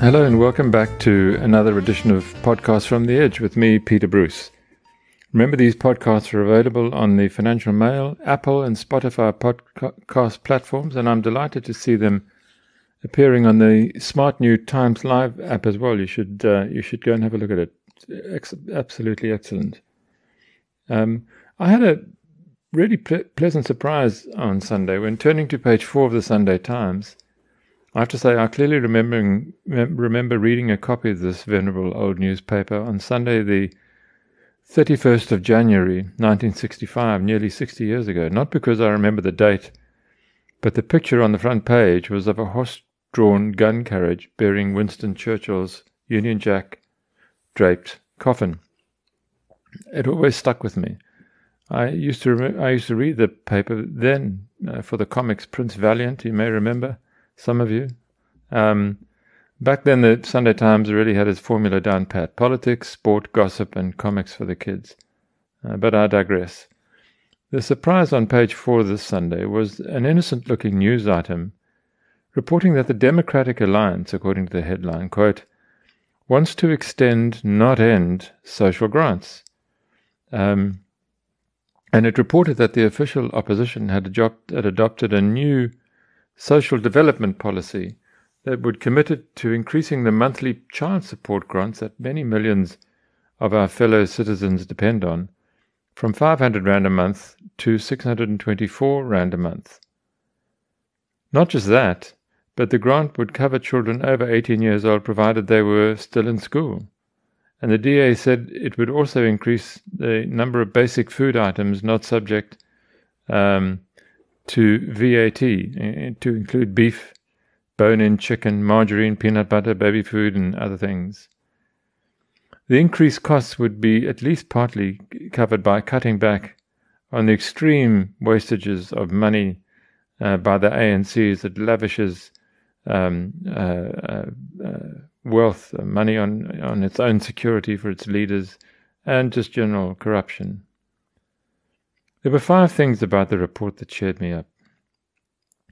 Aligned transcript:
Hello, 0.00 0.24
and 0.24 0.38
welcome 0.38 0.70
back 0.70 0.98
to 1.00 1.36
another 1.42 1.76
edition 1.76 2.10
of 2.10 2.24
Podcasts 2.42 2.86
from 2.86 3.04
the 3.04 3.18
Edge 3.18 3.38
with 3.38 3.54
me, 3.54 3.78
Peter 3.78 4.08
Bruce. 4.08 4.50
Remember, 5.34 5.58
these 5.58 5.74
podcasts 5.74 6.32
are 6.32 6.42
available 6.42 6.94
on 6.94 7.18
the 7.18 7.28
Financial 7.28 7.74
Mail, 7.74 8.16
Apple, 8.24 8.62
and 8.62 8.76
Spotify 8.76 9.30
podcast 9.34 10.42
platforms, 10.42 10.96
and 10.96 11.06
I'm 11.06 11.20
delighted 11.20 11.66
to 11.66 11.74
see 11.74 11.96
them 11.96 12.24
appearing 13.04 13.44
on 13.44 13.58
the 13.58 13.92
Smart 13.98 14.40
New 14.40 14.56
Times 14.56 15.04
Live 15.04 15.38
app 15.38 15.66
as 15.66 15.76
well. 15.76 16.00
You 16.00 16.06
should 16.06 16.40
uh, 16.46 16.64
you 16.70 16.80
should 16.80 17.04
go 17.04 17.12
and 17.12 17.22
have 17.22 17.34
a 17.34 17.38
look 17.38 17.50
at 17.50 17.58
it. 17.58 17.74
Ex- 18.32 18.54
absolutely 18.72 19.30
excellent. 19.30 19.82
Um, 20.88 21.26
I 21.58 21.68
had 21.68 21.82
a 21.82 21.98
really 22.72 22.96
ple- 22.96 23.24
pleasant 23.36 23.66
surprise 23.66 24.26
on 24.34 24.62
Sunday 24.62 24.96
when 24.96 25.18
turning 25.18 25.46
to 25.48 25.58
page 25.58 25.84
four 25.84 26.06
of 26.06 26.14
the 26.14 26.22
Sunday 26.22 26.56
Times. 26.56 27.16
I 27.92 28.00
have 28.00 28.08
to 28.08 28.18
say, 28.18 28.36
I 28.36 28.46
clearly 28.46 28.78
remembering, 28.78 29.52
remember 29.66 30.38
reading 30.38 30.70
a 30.70 30.76
copy 30.76 31.10
of 31.10 31.18
this 31.18 31.42
venerable 31.42 31.92
old 31.96 32.20
newspaper 32.20 32.76
on 32.76 33.00
Sunday, 33.00 33.42
the 33.42 33.72
31st 34.70 35.32
of 35.32 35.42
January 35.42 36.02
1965, 36.18 37.20
nearly 37.20 37.50
60 37.50 37.84
years 37.84 38.06
ago. 38.06 38.28
Not 38.28 38.52
because 38.52 38.80
I 38.80 38.88
remember 38.90 39.20
the 39.20 39.32
date, 39.32 39.72
but 40.60 40.74
the 40.74 40.84
picture 40.84 41.20
on 41.20 41.32
the 41.32 41.38
front 41.38 41.64
page 41.64 42.10
was 42.10 42.28
of 42.28 42.38
a 42.38 42.44
horse 42.44 42.80
drawn 43.12 43.50
gun 43.50 43.82
carriage 43.82 44.30
bearing 44.36 44.72
Winston 44.72 45.16
Churchill's 45.16 45.82
Union 46.06 46.38
Jack 46.38 46.78
draped 47.56 47.98
coffin. 48.20 48.60
It 49.92 50.06
always 50.06 50.36
stuck 50.36 50.62
with 50.62 50.76
me. 50.76 50.98
I 51.68 51.88
used 51.88 52.22
to 52.22 52.36
rem- 52.36 52.60
I 52.60 52.70
used 52.70 52.86
to 52.88 52.96
read 52.96 53.16
the 53.16 53.28
paper 53.28 53.82
then 53.84 54.46
uh, 54.68 54.82
for 54.82 54.96
the 54.96 55.06
comics 55.06 55.46
Prince 55.46 55.74
Valiant. 55.74 56.24
You 56.24 56.32
may 56.32 56.50
remember 56.50 56.98
some 57.40 57.60
of 57.60 57.70
you. 57.70 57.88
Um, 58.50 58.98
back 59.60 59.84
then, 59.84 60.02
the 60.02 60.20
Sunday 60.24 60.52
Times 60.52 60.92
really 60.92 61.14
had 61.14 61.26
its 61.26 61.40
formula 61.40 61.80
down 61.80 62.06
pat 62.06 62.36
politics, 62.36 62.90
sport, 62.90 63.32
gossip, 63.32 63.76
and 63.76 63.96
comics 63.96 64.34
for 64.34 64.44
the 64.44 64.56
kids. 64.56 64.94
Uh, 65.66 65.76
but 65.76 65.94
I 65.94 66.06
digress. 66.06 66.68
The 67.50 67.62
surprise 67.62 68.12
on 68.12 68.26
page 68.26 68.54
four 68.54 68.84
this 68.84 69.02
Sunday 69.02 69.44
was 69.46 69.80
an 69.80 70.04
innocent 70.04 70.48
looking 70.48 70.78
news 70.78 71.08
item 71.08 71.52
reporting 72.34 72.74
that 72.74 72.86
the 72.86 72.94
Democratic 72.94 73.60
Alliance, 73.60 74.14
according 74.14 74.46
to 74.46 74.52
the 74.52 74.62
headline, 74.62 75.08
quote, 75.08 75.44
wants 76.28 76.54
to 76.54 76.70
extend, 76.70 77.44
not 77.44 77.80
end, 77.80 78.30
social 78.44 78.86
grants. 78.86 79.42
Um, 80.30 80.84
and 81.92 82.06
it 82.06 82.18
reported 82.18 82.56
that 82.58 82.74
the 82.74 82.84
official 82.84 83.30
opposition 83.30 83.88
had, 83.88 84.06
adopt, 84.06 84.50
had 84.50 84.64
adopted 84.64 85.12
a 85.12 85.20
new 85.20 85.70
social 86.36 86.78
development 86.78 87.38
policy 87.38 87.96
that 88.44 88.62
would 88.62 88.80
commit 88.80 89.10
it 89.10 89.34
to 89.36 89.52
increasing 89.52 90.04
the 90.04 90.12
monthly 90.12 90.62
child 90.72 91.04
support 91.04 91.46
grants 91.48 91.80
that 91.80 91.98
many 92.00 92.24
millions 92.24 92.78
of 93.38 93.52
our 93.52 93.68
fellow 93.68 94.04
citizens 94.04 94.66
depend 94.66 95.04
on 95.04 95.28
from 95.94 96.12
500 96.12 96.64
Rand 96.64 96.86
a 96.86 96.90
month 96.90 97.36
to 97.58 97.76
624 97.76 99.04
Rand 99.04 99.34
a 99.34 99.36
month. 99.36 99.80
Not 101.32 101.48
just 101.50 101.66
that, 101.66 102.14
but 102.56 102.70
the 102.70 102.78
grant 102.78 103.18
would 103.18 103.34
cover 103.34 103.58
children 103.58 104.04
over 104.04 104.28
18 104.28 104.62
years 104.62 104.84
old 104.84 105.04
provided 105.04 105.46
they 105.46 105.62
were 105.62 105.96
still 105.96 106.26
in 106.26 106.38
school. 106.38 106.88
And 107.62 107.70
the 107.70 107.78
DA 107.78 108.14
said 108.14 108.48
it 108.52 108.78
would 108.78 108.90
also 108.90 109.24
increase 109.24 109.80
the 109.92 110.24
number 110.26 110.60
of 110.60 110.72
basic 110.72 111.10
food 111.10 111.36
items 111.36 111.84
not 111.84 112.04
subject 112.04 112.56
um, 113.28 113.80
to 114.48 114.78
VAT 114.92 115.38
to 115.40 116.34
include 116.34 116.74
beef, 116.74 117.12
bone 117.76 118.00
in 118.00 118.18
chicken, 118.18 118.64
margarine, 118.64 119.16
peanut 119.16 119.48
butter, 119.48 119.74
baby 119.74 120.02
food, 120.02 120.34
and 120.36 120.54
other 120.54 120.76
things. 120.76 121.28
The 122.68 122.78
increased 122.78 123.22
costs 123.22 123.58
would 123.58 123.80
be 123.80 124.06
at 124.06 124.22
least 124.22 124.48
partly 124.48 125.00
covered 125.32 125.62
by 125.62 125.80
cutting 125.80 126.18
back 126.18 126.56
on 127.12 127.26
the 127.26 127.32
extreme 127.32 128.14
wastages 128.22 128.92
of 128.92 129.10
money 129.10 129.60
uh, 130.20 130.36
by 130.36 130.58
the 130.58 130.70
ANCs 130.70 131.40
that 131.40 131.58
lavishes 131.58 132.30
um, 132.86 133.32
uh, 133.46 133.50
uh, 133.50 134.26
uh 134.64 134.78
wealth, 135.24 135.74
uh, 135.78 135.82
money 135.82 136.16
on 136.16 136.60
on 136.60 136.82
its 136.82 137.00
own 137.00 137.20
security 137.20 137.76
for 137.76 137.90
its 137.90 138.06
leaders, 138.06 138.58
and 139.04 139.32
just 139.32 139.52
general 139.52 139.94
corruption. 139.94 140.62
There 142.22 142.32
were 142.32 142.38
five 142.38 142.70
things 142.70 143.02
about 143.02 143.30
the 143.30 143.38
report 143.38 143.78
that 143.78 143.88
cheered 143.88 144.20
me 144.20 144.32
up. 144.32 144.46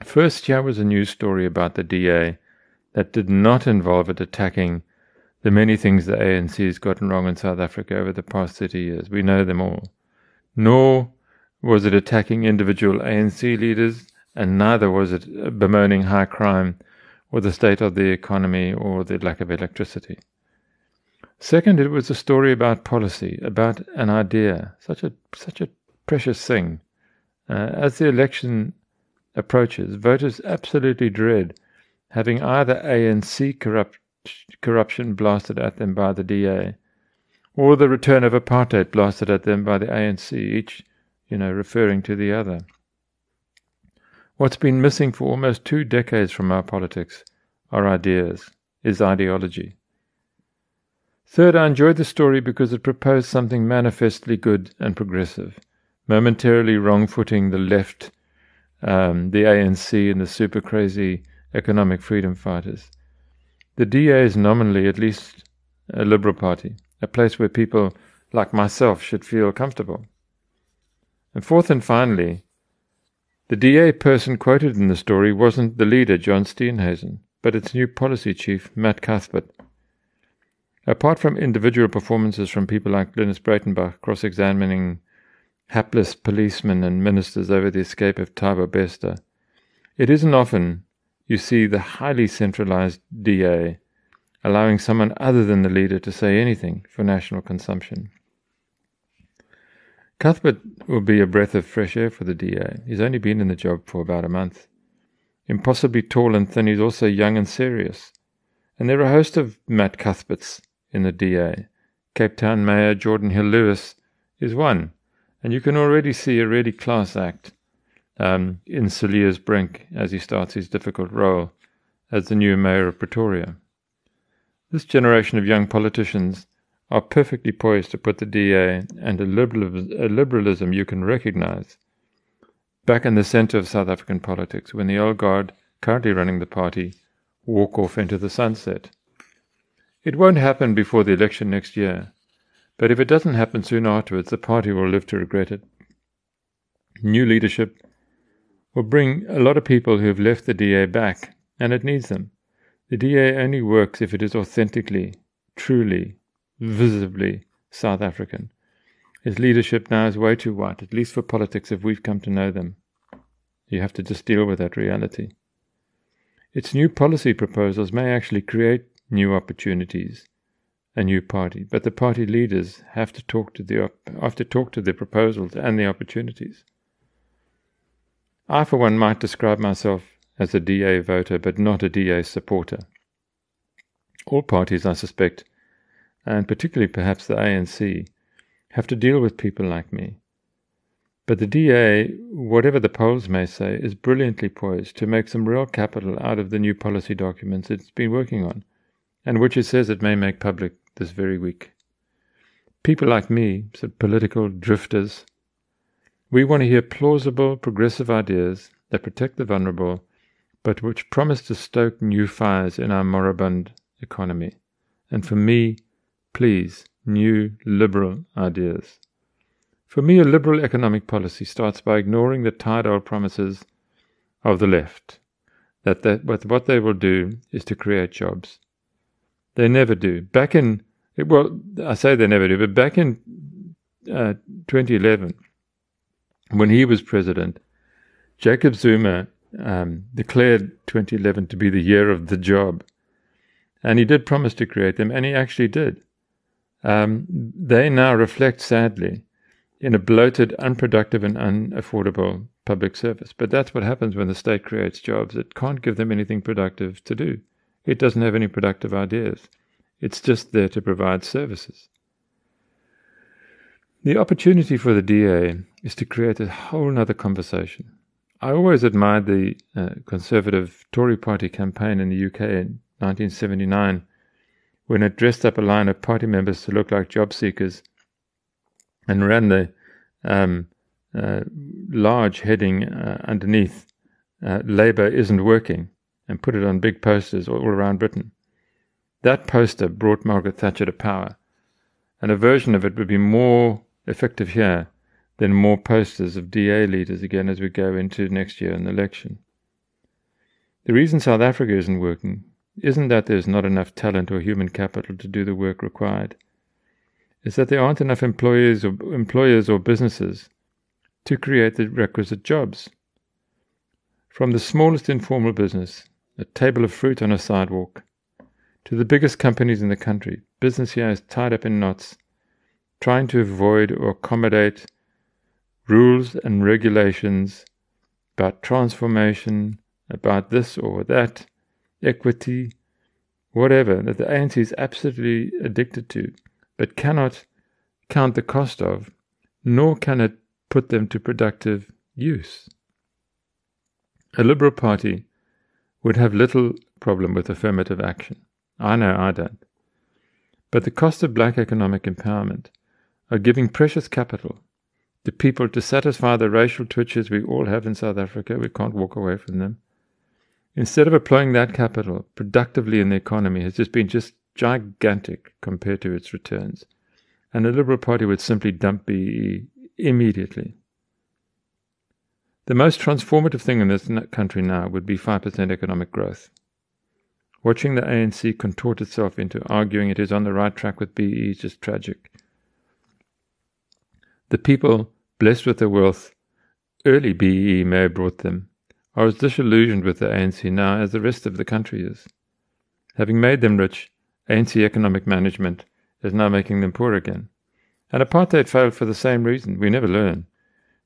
First, 0.02 0.46
here 0.46 0.62
was 0.62 0.78
a 0.78 0.84
news 0.84 1.10
story 1.10 1.44
about 1.44 1.74
the 1.74 1.82
DA 1.82 2.38
that 2.94 3.12
did 3.12 3.28
not 3.28 3.66
involve 3.66 4.08
it 4.08 4.20
attacking 4.20 4.82
the 5.42 5.50
many 5.50 5.76
things 5.76 6.06
the 6.06 6.16
ANC 6.16 6.64
has 6.64 6.78
gotten 6.78 7.10
wrong 7.10 7.28
in 7.28 7.36
South 7.36 7.58
Africa 7.58 7.96
over 7.96 8.12
the 8.12 8.22
past 8.22 8.56
30 8.56 8.78
years. 8.78 9.10
We 9.10 9.22
know 9.22 9.44
them 9.44 9.60
all. 9.60 9.92
Nor 10.56 11.12
was 11.60 11.84
it 11.84 11.94
attacking 11.94 12.44
individual 12.44 13.00
ANC 13.00 13.42
leaders, 13.58 14.06
and 14.34 14.56
neither 14.56 14.90
was 14.90 15.12
it 15.12 15.58
bemoaning 15.58 16.04
high 16.04 16.24
crime 16.24 16.78
or 17.30 17.40
the 17.40 17.52
state 17.52 17.80
of 17.80 17.94
the 17.94 18.10
economy 18.10 18.72
or 18.72 19.04
the 19.04 19.18
lack 19.18 19.40
of 19.40 19.50
electricity. 19.50 20.18
Second, 21.40 21.78
it 21.78 21.88
was 21.88 22.10
a 22.10 22.14
story 22.14 22.52
about 22.52 22.84
policy, 22.84 23.38
about 23.42 23.86
an 23.94 24.10
idea, 24.10 24.74
such 24.80 25.04
a 25.04 25.12
such 25.34 25.60
a 25.60 25.68
precious 26.08 26.44
thing. 26.44 26.80
Uh, 27.48 27.70
as 27.74 27.98
the 27.98 28.08
election 28.08 28.72
approaches, 29.36 29.94
voters 29.94 30.40
absolutely 30.44 31.10
dread 31.10 31.54
having 32.12 32.42
either 32.42 32.80
ANC 32.84 33.60
corrupt, 33.60 33.98
corruption 34.62 35.14
blasted 35.14 35.58
at 35.58 35.76
them 35.76 35.94
by 35.94 36.12
the 36.12 36.24
DA 36.24 36.74
or 37.54 37.76
the 37.76 37.88
return 37.88 38.24
of 38.24 38.32
apartheid 38.32 38.90
blasted 38.90 39.28
at 39.28 39.42
them 39.42 39.64
by 39.64 39.76
the 39.76 39.86
ANC, 39.86 40.32
each, 40.32 40.82
you 41.28 41.36
know, 41.36 41.50
referring 41.52 42.00
to 42.00 42.16
the 42.16 42.32
other. 42.32 42.60
What's 44.36 44.56
been 44.56 44.80
missing 44.80 45.12
for 45.12 45.28
almost 45.28 45.64
two 45.64 45.84
decades 45.84 46.32
from 46.32 46.50
our 46.50 46.62
politics 46.62 47.24
are 47.70 47.86
ideas, 47.86 48.50
is 48.82 49.02
ideology. 49.02 49.76
Third, 51.26 51.54
I 51.54 51.66
enjoyed 51.66 51.96
the 51.96 52.04
story 52.04 52.40
because 52.40 52.72
it 52.72 52.82
proposed 52.82 53.28
something 53.28 53.68
manifestly 53.68 54.36
good 54.36 54.74
and 54.78 54.96
progressive 54.96 55.58
momentarily 56.08 56.76
wrong 56.76 57.06
footing 57.06 57.50
the 57.50 57.58
left, 57.58 58.10
um, 58.82 59.30
the 59.30 59.44
ANC, 59.44 60.10
and 60.10 60.20
the 60.20 60.26
super 60.26 60.60
crazy 60.60 61.22
economic 61.54 62.02
freedom 62.02 62.34
fighters. 62.34 62.90
The 63.76 63.86
DA 63.86 64.24
is 64.24 64.36
nominally 64.36 64.88
at 64.88 64.98
least 64.98 65.44
a 65.94 66.04
liberal 66.04 66.34
party, 66.34 66.76
a 67.00 67.06
place 67.06 67.38
where 67.38 67.48
people 67.48 67.94
like 68.32 68.52
myself 68.52 69.02
should 69.02 69.24
feel 69.24 69.52
comfortable. 69.52 70.04
And 71.34 71.44
fourth 71.44 71.70
and 71.70 71.84
finally, 71.84 72.44
the 73.48 73.56
DA 73.56 73.92
person 73.92 74.36
quoted 74.36 74.76
in 74.76 74.88
the 74.88 74.96
story 74.96 75.32
wasn't 75.32 75.78
the 75.78 75.86
leader, 75.86 76.18
John 76.18 76.44
Steenhuisen, 76.44 77.20
but 77.40 77.54
its 77.54 77.74
new 77.74 77.86
policy 77.86 78.34
chief, 78.34 78.70
Mat 78.74 79.00
Cuthbert. 79.00 79.50
Apart 80.86 81.18
from 81.18 81.36
individual 81.36 81.88
performances 81.88 82.50
from 82.50 82.66
people 82.66 82.92
like 82.92 83.14
Glynis 83.14 83.40
Breitenbach 83.40 84.00
cross 84.00 84.24
examining 84.24 85.00
hapless 85.68 86.14
policemen 86.14 86.82
and 86.82 87.04
ministers 87.04 87.50
over 87.50 87.70
the 87.70 87.80
escape 87.80 88.18
of 88.18 88.34
Thabo 88.34 88.70
Bester. 88.70 89.16
It 89.96 90.10
isn't 90.10 90.34
often 90.34 90.84
you 91.26 91.36
see 91.36 91.66
the 91.66 91.78
highly 91.78 92.26
centralized 92.26 93.00
DA 93.22 93.78
allowing 94.44 94.78
someone 94.78 95.12
other 95.18 95.44
than 95.44 95.62
the 95.62 95.68
leader 95.68 95.98
to 95.98 96.12
say 96.12 96.40
anything 96.40 96.84
for 96.88 97.04
national 97.04 97.42
consumption. 97.42 98.10
Cuthbert 100.18 100.58
will 100.88 101.00
be 101.00 101.20
a 101.20 101.26
breath 101.26 101.54
of 101.54 101.66
fresh 101.66 101.96
air 101.96 102.10
for 102.10 102.24
the 102.24 102.34
DA. 102.34 102.80
He's 102.86 103.00
only 103.00 103.18
been 103.18 103.40
in 103.40 103.48
the 103.48 103.56
job 103.56 103.82
for 103.86 104.00
about 104.00 104.24
a 104.24 104.28
month. 104.28 104.66
Impossibly 105.48 106.02
tall 106.02 106.34
and 106.34 106.48
thin, 106.48 106.66
he's 106.66 106.80
also 106.80 107.06
young 107.06 107.36
and 107.36 107.48
serious. 107.48 108.12
And 108.78 108.88
there 108.88 109.00
are 109.00 109.04
a 109.04 109.10
host 109.10 109.36
of 109.36 109.58
Mat 109.68 109.98
Cuthberts 109.98 110.60
in 110.92 111.02
the 111.02 111.12
DA. 111.12 111.66
Cape 112.14 112.36
Town 112.36 112.64
Mayor 112.64 112.94
Jordan 112.94 113.30
Hill-Lewis 113.30 113.94
is 114.40 114.54
one 114.54 114.92
and 115.42 115.52
you 115.52 115.60
can 115.60 115.76
already 115.76 116.12
see 116.12 116.40
a 116.40 116.46
really 116.46 116.72
class 116.72 117.16
act 117.16 117.52
um, 118.18 118.60
in 118.66 118.88
Cilliers 118.88 119.38
Brink 119.38 119.86
as 119.94 120.10
he 120.10 120.18
starts 120.18 120.54
his 120.54 120.68
difficult 120.68 121.10
role 121.12 121.52
as 122.10 122.28
the 122.28 122.34
new 122.34 122.56
mayor 122.56 122.88
of 122.88 122.98
Pretoria. 122.98 123.56
This 124.70 124.84
generation 124.84 125.38
of 125.38 125.46
young 125.46 125.66
politicians 125.66 126.46
are 126.90 127.00
perfectly 127.00 127.52
poised 127.52 127.90
to 127.90 127.98
put 127.98 128.18
the 128.18 128.26
DA 128.26 128.82
and 129.00 129.20
a, 129.20 129.24
a 129.24 130.08
liberalism 130.08 130.72
you 130.72 130.84
can 130.84 131.04
recognize 131.04 131.76
back 132.88 133.04
in 133.04 133.14
the 133.16 133.22
center 133.22 133.58
of 133.58 133.68
South 133.68 133.86
African 133.86 134.18
politics 134.18 134.72
when 134.72 134.86
the 134.86 134.96
old 134.96 135.18
guard, 135.18 135.52
currently 135.82 136.10
running 136.10 136.38
the 136.38 136.46
party, 136.46 136.94
walk 137.44 137.78
off 137.78 137.98
into 137.98 138.16
the 138.16 138.30
sunset. 138.30 138.88
It 140.04 140.16
won't 140.16 140.38
happen 140.38 140.74
before 140.74 141.04
the 141.04 141.12
election 141.12 141.50
next 141.50 141.76
year, 141.76 142.14
but 142.78 142.90
if 142.90 143.00
it 143.00 143.08
doesn't 143.08 143.34
happen 143.34 143.62
soon 143.62 143.86
afterwards, 143.86 144.30
the 144.30 144.38
party 144.38 144.72
will 144.72 144.88
live 144.88 145.06
to 145.06 145.18
regret 145.18 145.50
it. 145.50 145.62
New 147.02 147.26
leadership 147.26 147.84
will 148.74 148.84
bring 148.84 149.26
a 149.28 149.40
lot 149.40 149.56
of 149.56 149.64
people 149.64 149.98
who 149.98 150.06
have 150.06 150.20
left 150.20 150.46
the 150.46 150.54
DA 150.54 150.86
back, 150.86 151.36
and 151.58 151.72
it 151.72 151.84
needs 151.84 152.08
them. 152.08 152.30
The 152.88 152.96
DA 152.96 153.36
only 153.36 153.60
works 153.60 154.00
if 154.00 154.14
it 154.14 154.22
is 154.22 154.34
authentically, 154.34 155.14
truly, 155.56 156.16
visibly 156.60 157.44
South 157.70 158.00
African. 158.00 158.50
Its 159.24 159.38
leadership 159.38 159.90
now 159.90 160.06
is 160.06 160.16
way 160.16 160.36
too 160.36 160.54
white, 160.54 160.82
at 160.82 160.94
least 160.94 161.12
for 161.12 161.22
politics 161.22 161.72
if 161.72 161.82
we've 161.82 162.02
come 162.02 162.20
to 162.20 162.30
know 162.30 162.50
them. 162.50 162.76
You 163.68 163.80
have 163.82 163.92
to 163.94 164.02
just 164.02 164.24
deal 164.24 164.44
with 164.44 164.58
that 164.58 164.76
reality. 164.76 165.32
Its 166.54 166.72
new 166.72 166.88
policy 166.88 167.34
proposals 167.34 167.92
may 167.92 168.12
actually 168.12 168.40
create 168.40 168.84
new 169.10 169.34
opportunities, 169.34 170.26
a 170.98 171.04
new 171.04 171.22
party, 171.22 171.62
but 171.62 171.84
the 171.84 171.92
party 171.92 172.26
leaders 172.26 172.82
have 172.90 173.12
to 173.12 173.22
talk 173.22 173.54
to 173.54 173.62
the 173.62 173.88
have 174.20 174.34
to 174.34 174.44
talk 174.44 174.72
to 174.72 174.82
the 174.82 174.92
proposals 174.92 175.54
and 175.54 175.78
the 175.78 175.86
opportunities. 175.86 176.64
I, 178.48 178.64
for 178.64 178.78
one, 178.78 178.98
might 178.98 179.20
describe 179.20 179.60
myself 179.60 180.02
as 180.40 180.54
a 180.54 180.60
DA 180.60 180.98
voter, 180.98 181.38
but 181.38 181.56
not 181.56 181.84
a 181.84 181.88
DA 181.88 182.24
supporter. 182.24 182.80
All 184.26 184.42
parties, 184.42 184.84
I 184.84 184.94
suspect, 184.94 185.44
and 186.26 186.48
particularly 186.48 186.88
perhaps 186.88 187.28
the 187.28 187.36
ANC, 187.36 188.08
have 188.72 188.88
to 188.88 188.96
deal 188.96 189.20
with 189.20 189.36
people 189.36 189.66
like 189.66 189.92
me. 189.92 190.16
But 191.26 191.38
the 191.38 191.46
DA, 191.46 192.08
whatever 192.32 192.80
the 192.80 192.88
polls 192.88 193.28
may 193.28 193.46
say, 193.46 193.78
is 193.80 193.94
brilliantly 193.94 194.48
poised 194.48 194.96
to 194.96 195.06
make 195.06 195.28
some 195.28 195.48
real 195.48 195.66
capital 195.66 196.18
out 196.20 196.40
of 196.40 196.50
the 196.50 196.58
new 196.58 196.74
policy 196.74 197.14
documents 197.14 197.70
it's 197.70 197.92
been 197.92 198.10
working 198.10 198.44
on, 198.44 198.64
and 199.24 199.38
which 199.38 199.56
it 199.56 199.64
says 199.64 199.88
it 199.88 200.02
may 200.02 200.16
make 200.16 200.40
public 200.40 200.72
this 200.98 201.10
very 201.10 201.38
week. 201.38 201.72
People 202.82 203.08
like 203.08 203.30
me, 203.30 203.64
so 203.74 203.88
political 203.98 204.48
drifters, 204.48 205.24
we 206.30 206.44
want 206.44 206.60
to 206.60 206.68
hear 206.68 206.82
plausible, 206.82 207.56
progressive 207.56 208.10
ideas 208.10 208.70
that 208.90 209.02
protect 209.02 209.36
the 209.36 209.44
vulnerable, 209.44 210.04
but 210.62 210.82
which 210.82 211.10
promise 211.10 211.42
to 211.42 211.54
stoke 211.54 212.00
new 212.02 212.26
fires 212.26 212.78
in 212.78 212.90
our 212.90 213.04
moribund 213.04 213.72
economy. 214.02 214.52
And 215.10 215.26
for 215.26 215.36
me, 215.36 215.78
please, 216.34 216.84
new 217.06 217.52
liberal 217.64 218.24
ideas. 218.36 218.98
For 219.86 220.02
me, 220.02 220.18
a 220.18 220.24
liberal 220.24 220.62
economic 220.62 221.06
policy 221.06 221.46
starts 221.46 221.80
by 221.80 221.96
ignoring 221.96 222.42
the 222.42 222.50
tired 222.50 222.86
old 222.86 223.06
promises 223.06 223.64
of 224.44 224.58
the 224.58 224.66
left 224.66 225.18
that 225.84 226.02
they, 226.02 226.16
what 226.16 226.66
they 226.66 226.78
will 226.78 226.92
do 226.92 227.38
is 227.50 227.64
to 227.64 227.74
create 227.74 228.10
jobs. 228.10 228.58
They 229.54 229.68
never 229.68 229.94
do. 229.94 230.20
Back 230.20 230.54
in, 230.54 230.82
well, 231.26 231.58
I 231.84 231.94
say 231.94 232.14
they 232.14 232.26
never 232.26 232.48
do, 232.48 232.58
but 232.58 232.74
back 232.74 232.98
in 232.98 233.18
uh, 234.10 234.34
2011, 234.68 235.34
when 236.50 236.70
he 236.70 236.84
was 236.84 237.02
president, 237.02 237.58
Jacob 238.38 238.74
Zuma 238.74 239.26
um, 239.58 240.04
declared 240.14 240.70
2011 240.86 241.46
to 241.48 241.56
be 241.56 241.70
the 241.70 241.80
year 241.80 242.10
of 242.10 242.28
the 242.28 242.36
job. 242.36 242.84
And 243.82 243.98
he 243.98 244.04
did 244.04 244.26
promise 244.26 244.54
to 244.54 244.66
create 244.66 244.96
them, 244.96 245.10
and 245.10 245.24
he 245.24 245.32
actually 245.32 245.68
did. 245.68 246.02
Um, 246.84 247.26
they 247.28 247.88
now 247.88 248.14
reflect 248.14 248.60
sadly 248.60 249.22
in 249.80 249.94
a 249.94 249.98
bloated, 249.98 250.54
unproductive, 250.54 251.24
and 251.24 251.36
unaffordable 251.36 252.46
public 252.64 252.96
service. 252.96 253.32
But 253.32 253.50
that's 253.50 253.72
what 253.72 253.82
happens 253.82 254.16
when 254.16 254.28
the 254.28 254.34
state 254.34 254.64
creates 254.64 255.00
jobs. 255.00 255.36
It 255.36 255.54
can't 255.54 255.82
give 255.82 255.96
them 255.96 256.12
anything 256.12 256.42
productive 256.42 257.02
to 257.04 257.14
do. 257.14 257.40
It 257.84 257.98
doesn't 257.98 258.22
have 258.22 258.34
any 258.34 258.48
productive 258.48 258.92
ideas. 258.92 259.48
It's 260.00 260.20
just 260.20 260.52
there 260.52 260.68
to 260.68 260.82
provide 260.82 261.24
services. 261.24 261.88
The 264.04 264.16
opportunity 264.16 264.76
for 264.76 264.94
the 264.94 265.02
DA 265.02 265.56
is 265.82 265.94
to 265.96 266.06
create 266.06 266.38
a 266.40 266.48
whole 266.48 266.96
other 266.98 267.14
conversation. 267.14 267.92
I 268.40 268.52
always 268.52 268.84
admired 268.84 269.26
the 269.26 269.56
uh, 269.74 269.90
Conservative 270.06 270.86
Tory 270.92 271.16
party 271.16 271.48
campaign 271.48 271.98
in 271.98 272.08
the 272.08 272.26
UK 272.26 272.40
in 272.42 272.80
1979 273.00 274.06
when 274.86 275.02
it 275.02 275.16
dressed 275.16 275.44
up 275.44 275.58
a 275.58 275.62
line 275.62 275.88
of 275.88 276.00
party 276.00 276.26
members 276.26 276.62
to 276.62 276.72
look 276.72 276.92
like 276.92 277.08
job 277.08 277.32
seekers 277.32 277.82
and 279.08 279.26
ran 279.26 279.48
the 279.48 279.72
um, 280.24 280.68
uh, 281.14 281.40
large 281.90 282.40
heading 282.40 282.84
uh, 282.84 283.20
underneath 283.26 283.86
uh, 284.46 284.60
Labour 284.64 285.06
isn't 285.08 285.44
working 285.44 285.88
and 286.28 286.42
put 286.42 286.54
it 286.54 286.64
on 286.64 286.78
big 286.78 287.02
posters 287.02 287.48
all 287.48 287.66
around 287.66 287.98
Britain. 287.98 288.30
That 289.22 289.46
poster 289.46 289.88
brought 289.88 290.24
Margaret 290.24 290.58
Thatcher 290.58 290.86
to 290.86 290.92
power, 290.92 291.36
and 292.22 292.30
a 292.30 292.36
version 292.36 292.74
of 292.74 292.84
it 292.84 292.96
would 292.96 293.08
be 293.08 293.18
more 293.18 293.82
effective 294.06 294.50
here 294.50 294.88
than 295.38 295.52
more 295.52 295.76
posters 295.76 296.36
of 296.36 296.50
DA 296.50 296.86
leaders 296.86 297.22
again 297.22 297.48
as 297.48 297.60
we 297.60 297.68
go 297.68 297.96
into 297.96 298.28
next 298.28 298.60
year 298.60 298.72
in 298.72 298.84
the 298.84 298.90
election. 298.90 299.38
The 300.84 300.92
reason 300.92 301.20
South 301.20 301.40
Africa 301.40 301.76
isn't 301.76 302.00
working 302.00 302.44
isn't 302.80 303.08
that 303.08 303.26
there's 303.26 303.48
not 303.48 303.64
enough 303.64 303.94
talent 303.94 304.30
or 304.30 304.40
human 304.40 304.68
capital 304.68 305.16
to 305.16 305.28
do 305.28 305.44
the 305.44 305.54
work 305.54 305.82
required. 305.82 306.36
It's 307.44 307.56
that 307.56 307.68
there 307.68 307.80
aren't 307.80 308.00
enough 308.00 308.22
employers 308.22 308.84
or 308.84 308.90
employers 309.12 309.68
or 309.68 309.78
businesses 309.78 310.48
to 311.24 311.36
create 311.36 311.76
the 311.76 311.88
requisite 311.88 312.44
jobs. 312.44 312.88
From 314.28 314.52
the 314.52 314.58
smallest 314.58 315.08
informal 315.08 315.52
business, 315.52 316.04
a 316.36 316.44
table 316.44 316.84
of 316.84 316.92
fruit 316.92 317.20
on 317.20 317.32
a 317.32 317.38
sidewalk, 317.38 318.04
to 318.88 318.96
the 318.96 319.04
biggest 319.04 319.38
companies 319.38 319.82
in 319.82 319.90
the 319.90 319.96
country, 319.96 320.40
business 320.60 320.92
here 320.92 321.10
is 321.10 321.20
tied 321.28 321.52
up 321.52 321.66
in 321.66 321.78
knots 321.78 322.16
trying 323.02 323.26
to 323.26 323.40
avoid 323.40 323.92
or 323.92 324.08
accommodate 324.08 324.86
rules 325.88 326.34
and 326.36 326.64
regulations 326.64 327.66
about 328.38 328.62
transformation, 328.62 329.78
about 330.08 330.48
this 330.48 330.78
or 330.78 331.04
that, 331.04 331.44
equity, 332.02 332.72
whatever, 333.52 334.02
that 334.02 334.16
the 334.16 334.24
ANC 334.24 334.56
is 334.56 334.74
absolutely 334.78 335.52
addicted 335.62 336.08
to, 336.08 336.32
but 336.78 336.96
cannot 336.96 337.44
count 338.08 338.36
the 338.36 338.40
cost 338.40 338.80
of, 338.80 339.10
nor 339.62 339.96
can 339.96 340.18
it 340.18 340.32
put 340.70 340.88
them 340.88 341.06
to 341.08 341.20
productive 341.20 341.92
use. 342.14 342.70
A 344.38 344.42
Liberal 344.42 344.70
Party 344.70 345.26
would 346.02 346.16
have 346.16 346.32
little 346.32 346.72
problem 347.00 347.34
with 347.34 347.50
affirmative 347.50 348.00
action. 348.00 348.40
I 348.78 348.96
know 348.96 349.16
I 349.18 349.32
don't. 349.32 349.64
But 350.70 350.84
the 350.84 350.90
cost 350.90 351.22
of 351.22 351.34
black 351.34 351.58
economic 351.58 352.02
empowerment 352.04 352.66
are 353.30 353.38
giving 353.38 353.68
precious 353.68 354.08
capital 354.08 354.60
to 355.24 355.32
people 355.32 355.68
to 355.68 355.80
satisfy 355.80 356.36
the 356.36 356.50
racial 356.50 356.86
twitches 356.86 357.30
we 357.30 357.42
all 357.42 357.66
have 357.66 357.86
in 357.86 357.94
South 357.94 358.18
Africa. 358.18 358.56
We 358.58 358.68
can't 358.68 358.94
walk 358.94 359.16
away 359.16 359.36
from 359.36 359.58
them. 359.58 359.78
Instead 360.76 361.08
of 361.08 361.12
applying 361.12 361.52
that 361.52 361.74
capital 361.74 362.26
productively 362.34 363.00
in 363.00 363.08
the 363.08 363.16
economy, 363.16 363.62
has 363.62 363.74
just 363.74 363.92
been 363.92 364.08
just 364.08 364.34
gigantic 364.54 365.54
compared 365.60 366.00
to 366.02 366.12
its 366.12 366.32
returns. 366.32 366.84
And 367.52 367.64
the 367.64 367.72
Liberal 367.72 367.98
Party 367.98 368.24
would 368.24 368.40
simply 368.40 368.72
dump 368.72 369.06
BEE 369.06 369.66
immediately. 369.96 370.76
The 372.66 372.74
most 372.74 373.00
transformative 373.00 373.62
thing 373.62 373.80
in 373.80 373.88
this 373.88 374.08
country 374.30 374.62
now 374.62 374.88
would 374.88 375.06
be 375.06 375.16
5% 375.16 375.72
economic 375.72 376.12
growth. 376.12 376.50
Watching 377.62 377.94
the 377.94 378.02
ANC 378.02 378.56
contort 378.58 379.00
itself 379.00 379.38
into 379.38 379.66
arguing 379.66 380.10
it 380.10 380.18
is 380.18 380.32
on 380.32 380.44
the 380.44 380.52
right 380.52 380.74
track 380.74 381.00
with 381.00 381.14
BEE 381.14 381.50
is 381.50 381.58
just 381.58 381.80
tragic. 381.80 382.30
The 384.50 384.58
people, 384.58 385.10
blessed 385.38 385.66
with 385.66 385.78
their 385.78 385.88
wealth, 385.88 386.32
early 387.04 387.32
BEE 387.32 387.84
may 387.84 388.02
have 388.02 388.14
brought 388.14 388.38
them, 388.38 388.68
are 389.14 389.26
as 389.26 389.34
disillusioned 389.34 390.04
with 390.04 390.20
the 390.20 390.26
ANC 390.26 390.70
now 390.70 391.00
as 391.00 391.12
the 391.12 391.20
rest 391.20 391.46
of 391.46 391.56
the 391.56 391.64
country 391.64 392.02
is. 392.02 392.28
Having 393.16 393.40
made 393.40 393.60
them 393.60 393.76
rich, 393.76 394.12
ANC 394.48 394.80
economic 394.80 395.26
management 395.26 395.84
is 396.22 396.32
now 396.32 396.48
making 396.48 396.80
them 396.80 396.92
poor 396.92 397.14
again. 397.14 397.48
And 398.12 398.22
apartheid 398.22 398.68
failed 398.68 398.94
for 398.94 399.04
the 399.04 399.14
same 399.14 399.44
reason. 399.44 399.78
We 399.78 399.90
never 399.90 400.08
learn. 400.08 400.46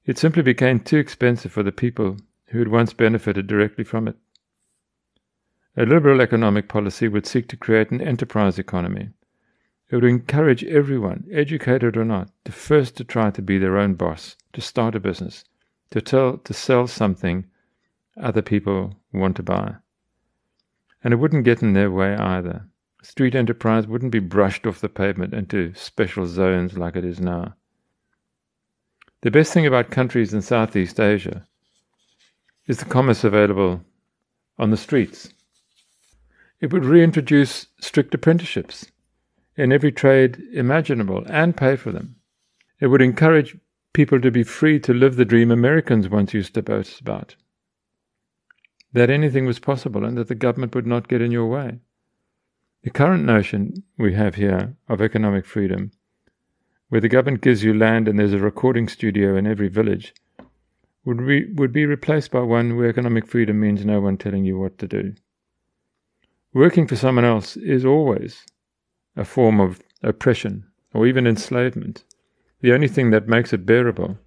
It 0.04 0.18
simply 0.18 0.42
became 0.42 0.78
too 0.78 0.98
expensive 0.98 1.50
for 1.50 1.62
the 1.62 1.72
people 1.72 2.18
who 2.46 2.58
had 2.58 2.68
once 2.68 2.92
benefited 2.92 3.46
directly 3.46 3.84
from 3.84 4.06
it. 4.06 4.16
A 5.76 5.86
liberal 5.86 6.20
economic 6.20 6.68
policy 6.68 7.08
would 7.08 7.26
seek 7.26 7.48
to 7.48 7.56
create 7.56 7.90
an 7.90 8.00
enterprise 8.00 8.58
economy 8.58 9.10
it 9.92 9.96
would 9.96 10.04
encourage 10.04 10.64
everyone, 10.64 11.26
educated 11.30 11.98
or 11.98 12.04
not, 12.06 12.30
to 12.46 12.50
first 12.50 12.96
to 12.96 13.04
try 13.04 13.30
to 13.30 13.42
be 13.42 13.58
their 13.58 13.76
own 13.76 13.92
boss, 13.92 14.36
to 14.54 14.62
start 14.62 14.94
a 14.94 15.00
business, 15.00 15.44
to 15.90 16.00
tell 16.00 16.38
to 16.38 16.54
sell 16.54 16.86
something 16.86 17.44
other 18.18 18.40
people 18.40 18.96
want 19.12 19.36
to 19.36 19.42
buy. 19.42 19.74
And 21.04 21.12
it 21.12 21.18
wouldn't 21.18 21.44
get 21.44 21.62
in 21.62 21.74
their 21.74 21.90
way 21.90 22.16
either. 22.16 22.66
Street 23.02 23.34
enterprise 23.34 23.86
wouldn't 23.86 24.12
be 24.12 24.18
brushed 24.18 24.66
off 24.66 24.80
the 24.80 24.88
pavement 24.88 25.34
into 25.34 25.74
special 25.74 26.24
zones 26.24 26.78
like 26.78 26.96
it 26.96 27.04
is 27.04 27.20
now. 27.20 27.54
The 29.20 29.30
best 29.30 29.52
thing 29.52 29.66
about 29.66 29.90
countries 29.90 30.32
in 30.32 30.40
Southeast 30.40 30.98
Asia 30.98 31.46
is 32.66 32.78
the 32.78 32.86
commerce 32.86 33.24
available 33.24 33.84
on 34.58 34.70
the 34.70 34.78
streets. 34.78 35.34
It 36.62 36.72
would 36.72 36.84
reintroduce 36.84 37.66
strict 37.80 38.14
apprenticeships 38.14 38.90
in 39.56 39.72
every 39.72 39.92
trade 39.92 40.40
imaginable 40.52 41.24
and 41.26 41.56
pay 41.56 41.76
for 41.76 41.90
them. 41.90 42.14
It 42.80 42.86
would 42.86 43.02
encourage 43.02 43.58
people 43.92 44.20
to 44.20 44.30
be 44.30 44.44
free 44.44 44.80
to 44.80 44.94
live 44.94 45.16
the 45.16 45.24
dream 45.26 45.50
Americans 45.50 46.08
once 46.08 46.32
used 46.32 46.54
to 46.54 46.62
boast 46.62 47.00
about. 47.00 47.34
that 48.92 49.10
anything 49.10 49.46
was 49.46 49.58
possible 49.58 50.04
and 50.04 50.16
that 50.16 50.28
the 50.28 50.34
government 50.34 50.74
would 50.74 50.86
not 50.86 51.08
get 51.08 51.22
in 51.22 51.32
your 51.32 51.46
way. 51.46 51.80
The 52.82 52.90
current 52.90 53.24
notion 53.24 53.82
we 53.96 54.14
have 54.14 54.34
here 54.34 54.76
of 54.88 55.00
economic 55.00 55.46
freedom, 55.46 55.92
where 56.88 57.00
the 57.00 57.08
government 57.08 57.40
gives 57.40 57.64
you 57.64 57.72
land 57.72 58.06
and 58.06 58.18
there's 58.18 58.34
a 58.34 58.38
recording 58.38 58.88
studio 58.88 59.36
in 59.36 59.46
every 59.46 59.68
village, 59.68 60.14
would 61.04 61.26
be, 61.26 61.46
would 61.54 61.72
be 61.72 61.86
replaced 61.86 62.30
by 62.30 62.40
one 62.40 62.76
where 62.76 62.88
economic 62.88 63.26
freedom 63.26 63.58
means 63.58 63.84
no 63.84 64.00
one 64.00 64.16
telling 64.16 64.44
you 64.44 64.58
what 64.58 64.78
to 64.78 64.86
do. 64.86 65.14
Working 66.54 66.86
for 66.86 66.96
someone 66.96 67.24
else 67.24 67.56
is 67.56 67.84
always 67.84 68.44
a 69.16 69.24
form 69.24 69.60
of 69.60 69.80
oppression 70.02 70.66
or 70.92 71.06
even 71.06 71.26
enslavement. 71.26 72.04
The 72.60 72.72
only 72.72 72.88
thing 72.88 73.10
that 73.10 73.26
makes 73.26 73.52
it 73.52 73.64
bearable 73.64 74.18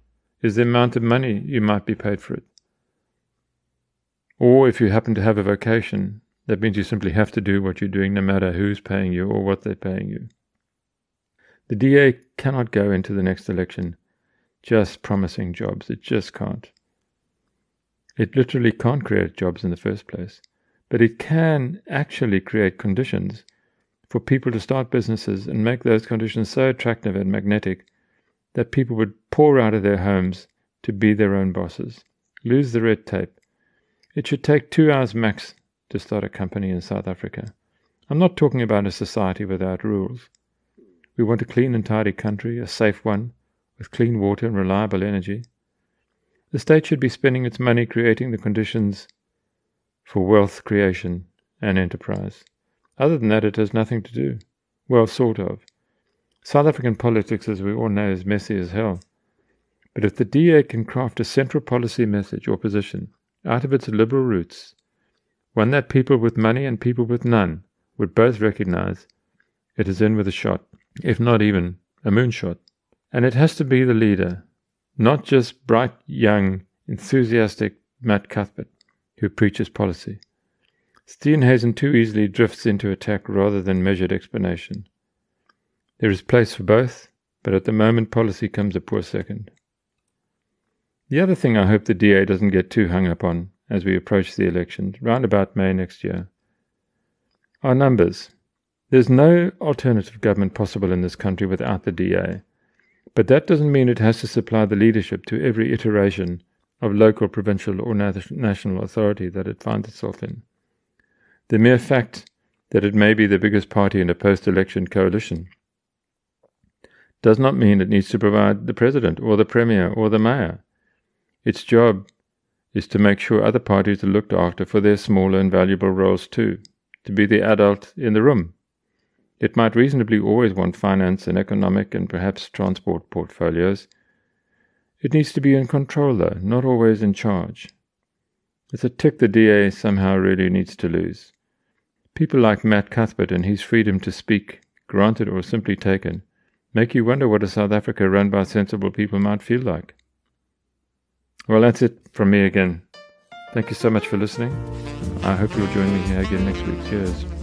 is 0.42 0.56
the 0.56 0.62
amount 0.62 0.96
of 0.96 1.02
money 1.02 1.42
you 1.46 1.60
might 1.60 1.86
be 1.86 1.94
paid 1.94 2.20
for 2.20 2.34
it. 2.34 2.44
Or 4.38 4.68
if 4.68 4.80
you 4.80 4.90
happen 4.90 5.14
to 5.14 5.22
have 5.22 5.38
a 5.38 5.42
vocation, 5.42 6.20
that 6.46 6.60
means 6.60 6.76
you 6.76 6.82
simply 6.82 7.12
have 7.12 7.30
to 7.32 7.40
do 7.40 7.62
what 7.62 7.80
you're 7.80 7.88
doing 7.88 8.14
no 8.14 8.20
matter 8.20 8.52
who's 8.52 8.80
paying 8.80 9.12
you 9.12 9.28
or 9.28 9.42
what 9.42 9.62
they're 9.62 9.74
paying 9.74 10.08
you. 10.08 10.28
The 11.68 11.76
DA 11.76 12.18
cannot 12.36 12.70
go 12.70 12.90
into 12.90 13.12
the 13.12 13.22
next 13.22 13.48
election 13.48 13.96
just 14.62 15.02
promising 15.02 15.52
jobs. 15.52 15.90
It 15.90 16.02
just 16.02 16.32
can't. 16.32 16.70
It 18.18 18.34
literally 18.34 18.72
can't 18.72 19.04
create 19.04 19.36
jobs 19.36 19.62
in 19.62 19.70
the 19.70 19.76
first 19.76 20.06
place, 20.06 20.40
but 20.88 21.02
it 21.02 21.18
can 21.18 21.80
actually 21.88 22.40
create 22.40 22.78
conditions 22.78 23.44
for 24.08 24.20
people 24.20 24.52
to 24.52 24.60
start 24.60 24.90
businesses 24.90 25.46
and 25.46 25.64
make 25.64 25.82
those 25.82 26.06
conditions 26.06 26.48
so 26.48 26.68
attractive 26.68 27.16
and 27.16 27.30
magnetic 27.30 27.86
that 28.54 28.72
people 28.72 28.96
would 28.96 29.12
pour 29.30 29.58
out 29.58 29.74
of 29.74 29.82
their 29.82 29.98
homes 29.98 30.46
to 30.82 30.92
be 30.92 31.12
their 31.12 31.34
own 31.34 31.52
bosses, 31.52 32.04
lose 32.44 32.72
the 32.72 32.80
red 32.80 33.04
tape. 33.04 33.40
It 34.14 34.26
should 34.26 34.44
take 34.44 34.70
two 34.70 34.90
hours 34.90 35.14
max 35.14 35.54
to 35.90 35.98
start 35.98 36.24
a 36.24 36.28
company 36.28 36.70
in 36.70 36.80
South 36.80 37.08
Africa. 37.08 37.52
I'm 38.08 38.18
not 38.18 38.36
talking 38.36 38.62
about 38.62 38.86
a 38.86 38.92
society 38.92 39.44
without 39.44 39.84
rules. 39.84 40.28
We 41.16 41.24
want 41.24 41.42
a 41.42 41.46
clean 41.46 41.74
and 41.74 41.84
tidy 41.84 42.12
country, 42.12 42.58
a 42.58 42.66
safe 42.66 43.04
one, 43.04 43.32
with 43.78 43.90
clean 43.90 44.20
water 44.20 44.46
and 44.46 44.56
reliable 44.56 45.02
energy. 45.02 45.44
The 46.52 46.58
state 46.58 46.86
should 46.86 47.00
be 47.00 47.08
spending 47.08 47.44
its 47.44 47.58
money 47.58 47.84
creating 47.84 48.30
the 48.30 48.38
conditions 48.38 49.08
for 50.06 50.24
wealth 50.24 50.62
creation 50.64 51.26
and 51.60 51.76
enterprise. 51.76 52.44
Other 52.96 53.18
than 53.18 53.28
that, 53.28 53.44
it 53.44 53.56
has 53.56 53.74
nothing 53.74 54.02
to 54.04 54.14
do. 54.14 54.38
Well, 54.88 55.06
sort 55.06 55.40
of. 55.40 55.60
South 56.44 56.66
African 56.66 56.94
politics, 56.94 57.48
as 57.48 57.60
we 57.60 57.72
all 57.72 57.88
know, 57.88 58.10
is 58.12 58.24
messy 58.24 58.56
as 58.56 58.70
hell. 58.70 59.00
But 59.94 60.04
if 60.04 60.14
the 60.14 60.24
DA 60.24 60.62
can 60.62 60.84
craft 60.84 61.18
a 61.18 61.24
central 61.24 61.60
policy 61.60 62.06
message 62.06 62.46
or 62.46 62.56
position 62.56 63.08
out 63.44 63.64
of 63.64 63.72
its 63.72 63.88
liberal 63.88 64.22
roots, 64.22 64.76
one 65.54 65.72
that 65.72 65.88
people 65.88 66.16
with 66.18 66.36
money 66.36 66.64
and 66.64 66.80
people 66.80 67.04
with 67.04 67.24
none 67.24 67.64
would 67.98 68.14
both 68.14 68.40
recognize, 68.40 69.08
it 69.76 69.88
is 69.88 70.00
in 70.00 70.16
with 70.16 70.28
a 70.28 70.32
shot, 70.32 70.64
if 71.02 71.18
not 71.18 71.42
even 71.42 71.78
a 72.04 72.10
moonshot. 72.10 72.58
And 73.12 73.24
it 73.24 73.34
has 73.34 73.56
to 73.56 73.64
be 73.64 73.82
the 73.82 73.94
leader, 73.94 74.44
not 74.96 75.24
just 75.24 75.66
bright, 75.66 75.94
young, 76.06 76.62
enthusiastic 76.86 77.74
Mat 78.00 78.28
Cuthbert, 78.28 78.68
who 79.18 79.28
preaches 79.28 79.68
policy. 79.68 80.20
Steenhuisen 81.06 81.74
too 81.74 81.94
easily 81.94 82.28
drifts 82.28 82.66
into 82.66 82.90
attack 82.90 83.28
rather 83.28 83.62
than 83.62 83.82
measured 83.82 84.12
explanation. 84.12 84.86
There 85.98 86.10
is 86.10 86.22
place 86.22 86.54
for 86.54 86.64
both, 86.64 87.08
but 87.42 87.54
at 87.54 87.64
the 87.64 87.72
moment 87.72 88.10
policy 88.10 88.48
comes 88.48 88.74
a 88.76 88.80
poor 88.80 89.02
second. 89.02 89.50
The 91.08 91.20
other 91.20 91.36
thing 91.36 91.56
I 91.56 91.66
hope 91.66 91.84
the 91.84 91.94
DA 91.94 92.24
doesn't 92.24 92.50
get 92.50 92.70
too 92.70 92.88
hung 92.88 93.06
up 93.06 93.22
on 93.22 93.50
as 93.70 93.84
we 93.84 93.96
approach 93.96 94.34
the 94.34 94.46
elections, 94.46 95.00
round 95.00 95.24
about 95.24 95.56
May 95.56 95.72
next 95.72 96.04
year, 96.04 96.28
are 97.62 97.74
numbers. 97.74 98.30
There's 98.90 99.08
no 99.08 99.50
alternative 99.60 100.20
government 100.20 100.54
possible 100.54 100.92
in 100.92 101.00
this 101.00 101.16
country 101.16 101.46
without 101.46 101.84
the 101.84 101.92
DA, 101.92 102.42
but 103.14 103.28
that 103.28 103.46
doesn't 103.46 103.72
mean 103.72 103.88
it 103.88 103.98
has 103.98 104.20
to 104.20 104.26
supply 104.26 104.66
the 104.66 104.76
leadership 104.76 105.24
to 105.26 105.42
every 105.44 105.72
iteration 105.72 106.42
of 106.80 106.94
local, 106.94 107.28
provincial, 107.28 107.80
or 107.80 107.94
national 107.94 108.82
authority 108.82 109.28
that 109.28 109.48
it 109.48 109.62
finds 109.62 109.88
itself 109.88 110.22
in. 110.22 110.42
The 111.48 111.58
mere 111.58 111.78
fact 111.78 112.30
that 112.70 112.84
it 112.84 112.94
may 112.94 113.14
be 113.14 113.26
the 113.26 113.38
biggest 113.38 113.68
party 113.68 114.00
in 114.00 114.10
a 114.10 114.14
post 114.14 114.46
election 114.46 114.86
coalition 114.86 115.48
does 117.22 117.38
not 117.38 117.56
mean 117.56 117.80
it 117.80 117.88
needs 117.88 118.08
to 118.10 118.18
provide 118.18 118.66
the 118.66 118.74
president 118.74 119.18
or 119.20 119.36
the 119.36 119.44
premier 119.44 119.88
or 119.88 120.08
the 120.10 120.18
mayor. 120.18 120.62
Its 121.44 121.64
job 121.64 122.08
is 122.74 122.86
to 122.88 122.98
make 122.98 123.18
sure 123.18 123.42
other 123.42 123.58
parties 123.58 124.04
are 124.04 124.08
looked 124.08 124.32
after 124.32 124.66
for 124.66 124.80
their 124.80 124.96
smaller 124.96 125.38
and 125.38 125.50
valuable 125.50 125.90
roles 125.90 126.26
too, 126.26 126.58
to 127.04 127.12
be 127.12 127.24
the 127.24 127.40
adult 127.40 127.94
in 127.96 128.12
the 128.12 128.22
room. 128.22 128.52
It 129.38 129.56
might 129.56 129.76
reasonably 129.76 130.18
always 130.18 130.52
want 130.54 130.76
finance 130.76 131.26
and 131.26 131.38
economic 131.38 131.94
and 131.94 132.08
perhaps 132.08 132.48
transport 132.48 133.08
portfolios. 133.10 133.88
It 135.00 135.12
needs 135.12 135.32
to 135.34 135.40
be 135.40 135.54
in 135.54 135.66
control, 135.66 136.16
though, 136.16 136.38
not 136.40 136.64
always 136.64 137.02
in 137.02 137.12
charge. 137.12 137.68
It's 138.72 138.84
a 138.84 138.88
tick 138.88 139.18
the 139.18 139.28
DA 139.28 139.70
somehow 139.70 140.16
really 140.16 140.50
needs 140.50 140.74
to 140.76 140.88
lose. 140.88 141.32
People 142.14 142.40
like 142.40 142.64
Mat 142.64 142.90
Cuthbert 142.90 143.30
and 143.30 143.44
his 143.44 143.62
freedom 143.62 144.00
to 144.00 144.10
speak, 144.10 144.62
granted 144.86 145.28
or 145.28 145.42
simply 145.42 145.76
taken, 145.76 146.22
make 146.72 146.94
you 146.94 147.04
wonder 147.04 147.28
what 147.28 147.42
a 147.42 147.48
South 147.48 147.72
Africa 147.72 148.08
run 148.08 148.30
by 148.30 148.42
sensible 148.42 148.90
people 148.90 149.18
might 149.18 149.42
feel 149.42 149.60
like. 149.60 149.94
Well, 151.46 151.60
that's 151.60 151.82
it 151.82 151.98
from 152.12 152.30
me 152.30 152.44
again. 152.44 152.82
Thank 153.52 153.68
you 153.68 153.74
so 153.74 153.90
much 153.90 154.08
for 154.08 154.16
listening. 154.16 154.52
I 155.22 155.36
hope 155.36 155.56
you'll 155.56 155.66
join 155.68 155.92
me 155.92 156.00
here 156.08 156.20
again 156.20 156.44
next 156.44 156.62
week. 156.66 156.84
Cheers. 156.88 157.35